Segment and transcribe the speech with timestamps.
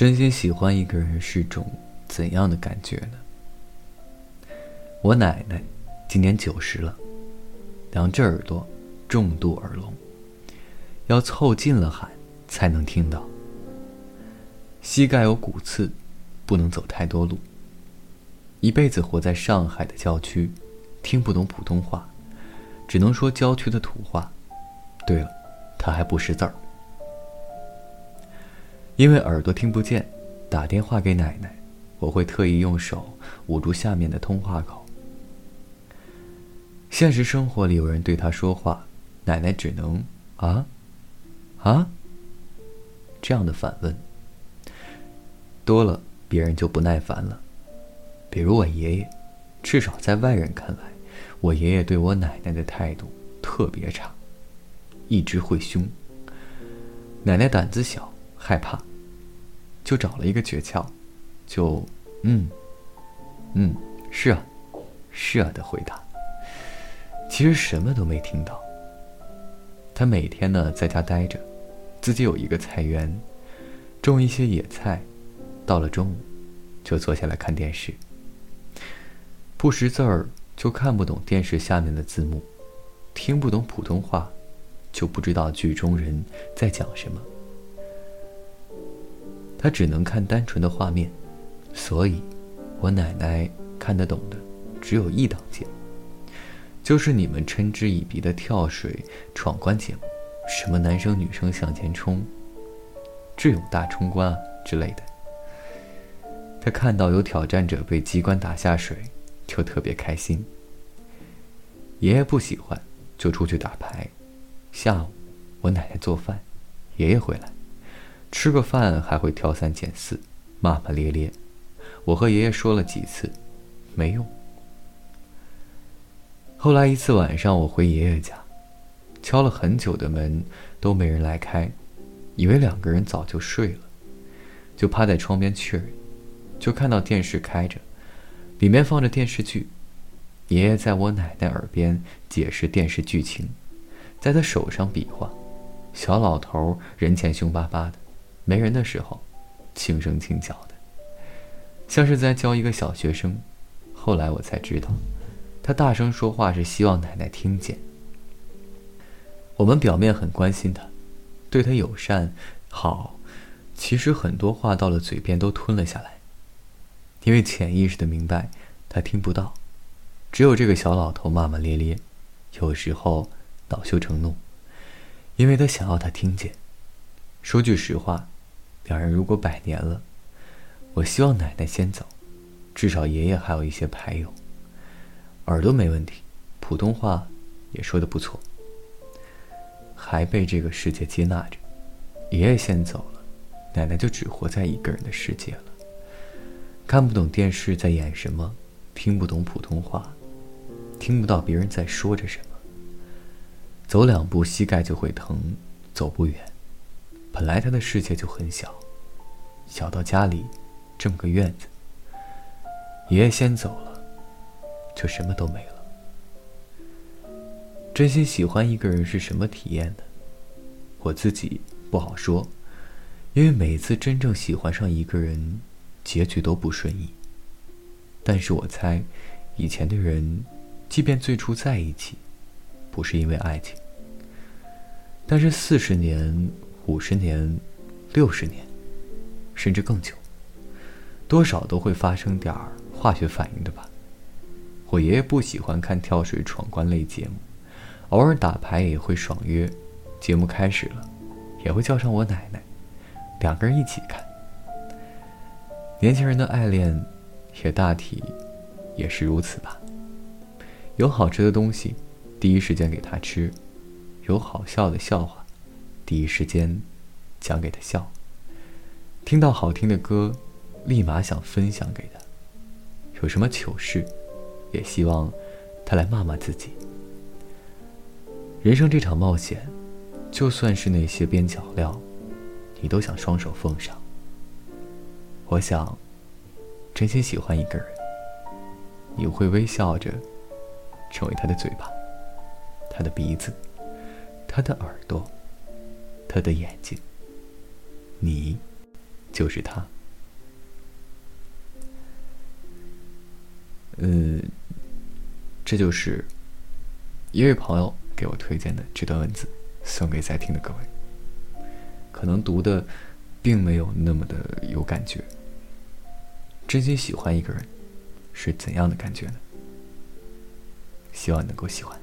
[0.00, 1.70] 真心喜欢一个人是种
[2.08, 4.48] 怎样的感觉呢？
[5.02, 5.62] 我奶奶
[6.08, 6.96] 今年九十了，
[7.92, 8.66] 两只耳朵
[9.06, 9.92] 重度耳聋，
[11.08, 12.10] 要凑近了喊
[12.48, 13.22] 才能听到。
[14.80, 15.92] 膝盖有骨刺，
[16.46, 17.38] 不能走太多路。
[18.60, 20.50] 一辈子活在上海的郊区，
[21.02, 22.08] 听不懂普通话，
[22.88, 24.32] 只能说郊区的土话。
[25.06, 25.28] 对了，
[25.78, 26.54] 他还不识字儿。
[29.00, 30.06] 因为耳朵听不见，
[30.50, 31.50] 打电话给奶奶，
[32.00, 34.84] 我会特意用手捂住下面的通话口。
[36.90, 38.84] 现实生活里有人对他说话，
[39.24, 40.04] 奶奶只能
[40.36, 40.66] 啊
[41.62, 41.88] 啊
[43.22, 43.96] 这样的反问。
[45.64, 47.40] 多了，别人就不耐烦了。
[48.28, 49.10] 比如我爷爷，
[49.62, 50.82] 至少在外人看来，
[51.40, 53.10] 我爷爷对我奶奶的态度
[53.40, 54.12] 特别差，
[55.08, 55.88] 一直会凶。
[57.22, 58.78] 奶奶胆子小，害怕。
[59.90, 60.86] 就找了一个诀窍，
[61.48, 61.84] 就
[62.22, 62.48] 嗯，
[63.54, 63.74] 嗯，
[64.08, 64.40] 是啊，
[65.10, 66.00] 是啊的回答。
[67.28, 68.62] 其实什么都没听到。
[69.92, 71.40] 他每天呢在家待着，
[72.00, 73.12] 自己有一个菜园，
[74.00, 75.00] 种一些野菜。
[75.66, 76.14] 到了中午，
[76.84, 77.92] 就坐下来看电视。
[79.56, 82.40] 不识字儿，就看不懂电视下面的字幕，
[83.12, 84.30] 听不懂普通话，
[84.92, 86.24] 就不知道剧中人
[86.54, 87.20] 在讲什么。
[89.62, 91.10] 他只能看单纯的画面，
[91.74, 92.22] 所以，
[92.80, 93.46] 我奶奶
[93.78, 94.38] 看得懂的
[94.80, 96.32] 只有一档节目，
[96.82, 100.00] 就是你们嗤之以鼻的跳水闯关节目，
[100.48, 102.24] 什么男生女生向前冲、
[103.36, 105.02] 智勇大冲关啊之类的。
[106.58, 108.96] 他看到有挑战者被机关打下水，
[109.46, 110.42] 就特别开心。
[111.98, 112.80] 爷爷不喜欢，
[113.18, 114.08] 就出去打牌。
[114.72, 115.08] 下午，
[115.60, 116.40] 我奶奶做饭，
[116.96, 117.59] 爷爷回来。
[118.32, 120.20] 吃个饭还会挑三拣四，
[120.60, 121.32] 骂骂咧咧。
[122.04, 123.30] 我和爷爷说了几次，
[123.94, 124.26] 没用。
[126.56, 128.34] 后来一次晚上，我回爷爷家，
[129.22, 130.42] 敲了很久的门
[130.78, 131.70] 都没人来开，
[132.36, 133.78] 以为两个人早就睡了，
[134.76, 135.86] 就趴在窗边确认，
[136.58, 137.78] 就看到电视开着，
[138.58, 139.68] 里面放着电视剧，
[140.48, 143.48] 爷爷在我奶奶耳边解释电视剧情，
[144.20, 145.30] 在他手上比划，
[145.92, 147.92] 小老头人前凶巴巴的。
[148.44, 149.20] 没人的时候，
[149.74, 150.74] 轻声轻脚的，
[151.88, 153.40] 像是在教一个小学生。
[153.94, 154.88] 后来我才知道，
[155.62, 157.78] 他大声说话是希望奶奶听见。
[159.56, 160.88] 我们表面很关心他，
[161.50, 162.32] 对他友善
[162.70, 163.18] 好，
[163.74, 166.18] 其实很多话到了嘴边都吞了下来，
[167.24, 168.50] 因为潜意识的明白
[168.88, 169.52] 他听不到。
[170.32, 171.98] 只有这个小老头骂骂咧咧，
[172.60, 173.28] 有时候
[173.68, 174.34] 恼羞成怒，
[175.36, 176.52] 因为他想要他听见。
[177.42, 178.26] 说句实话。
[178.84, 180.02] 两人如果百年了，
[180.94, 182.04] 我希望奶奶先走，
[182.74, 184.32] 至少爷爷还有一些牌友。
[185.44, 186.22] 耳朵没问题，
[186.58, 187.28] 普通话
[187.72, 188.40] 也说的不错，
[189.94, 191.56] 还被这个世界接纳着。
[192.30, 193.20] 爷爷先走了，
[193.74, 195.64] 奶奶就只活在一个人的世界了。
[196.86, 198.52] 看不懂电视在演什么，
[198.94, 200.12] 听不懂普通话，
[200.98, 202.56] 听不到别人在说着什么。
[203.86, 205.38] 走两步膝盖就会疼，
[205.94, 206.34] 走不远。
[207.32, 208.74] 本来他的世界就很小，
[209.66, 210.44] 小到家里
[210.98, 211.66] 这么个院子。
[213.08, 214.02] 爷爷先走了，
[214.94, 215.74] 就什么都没了。
[217.94, 220.02] 真心喜欢一个人是什么体验呢？
[220.98, 222.46] 我自己不好说，
[223.32, 225.60] 因为每次真正喜欢上一个人，
[226.04, 227.10] 结局都不顺意。
[228.22, 229.02] 但是我猜，
[229.56, 230.44] 以前的人，
[230.88, 232.16] 即便最初在一起，
[232.90, 233.76] 不是因为爱情，
[235.26, 236.50] 但是四十年。
[236.90, 237.56] 五十年、
[238.14, 238.66] 六十年，
[239.54, 240.12] 甚至更久，
[241.28, 243.88] 多少都会发生点儿化学反应的吧。
[244.88, 247.34] 我爷爷不喜欢看跳水闯关类节目，
[248.08, 249.70] 偶尔打牌也会爽约。
[250.18, 251.08] 节目开始了，
[251.64, 252.60] 也会叫上我奶奶，
[253.40, 254.20] 两个人一起看。
[256.00, 257.00] 年轻人的爱恋，
[257.62, 258.20] 也大体
[258.96, 259.80] 也是如此吧。
[260.96, 261.94] 有好吃的东西，
[262.40, 263.48] 第一时间给他吃；
[264.26, 265.39] 有好笑的笑话。
[266.04, 266.80] 第一时间
[267.40, 268.10] 讲给他笑，
[269.24, 270.34] 听到好听的歌，
[270.84, 272.20] 立马想分享给他。
[273.22, 274.04] 有什么糗事，
[274.72, 275.32] 也希望
[275.84, 276.70] 他来骂骂自己。
[278.62, 279.68] 人生这场冒险，
[280.30, 281.98] 就算是那些边角料，
[282.80, 283.96] 你都想双手奉上。
[285.46, 285.96] 我想，
[286.94, 287.86] 真心喜欢一个人，
[289.16, 290.10] 你会微笑着
[291.10, 291.90] 成为他的嘴巴，
[292.90, 293.52] 他的鼻子，
[294.48, 295.24] 他的耳朵。
[296.30, 296.96] 他的眼睛，
[298.20, 298.56] 你。
[299.32, 299.86] 就是他。
[303.98, 304.42] 嗯，
[305.64, 306.24] 这就是
[307.30, 309.48] 一位朋友给我推荐的这段文字，
[309.84, 311.64] 送给在听的各位。
[312.10, 312.84] 可能读的
[313.40, 314.36] 并没有那么的
[314.68, 315.24] 有感觉。
[316.66, 317.64] 真心喜欢一个人
[318.32, 319.36] 是怎样的感觉呢？
[321.12, 321.96] 希望能够喜欢。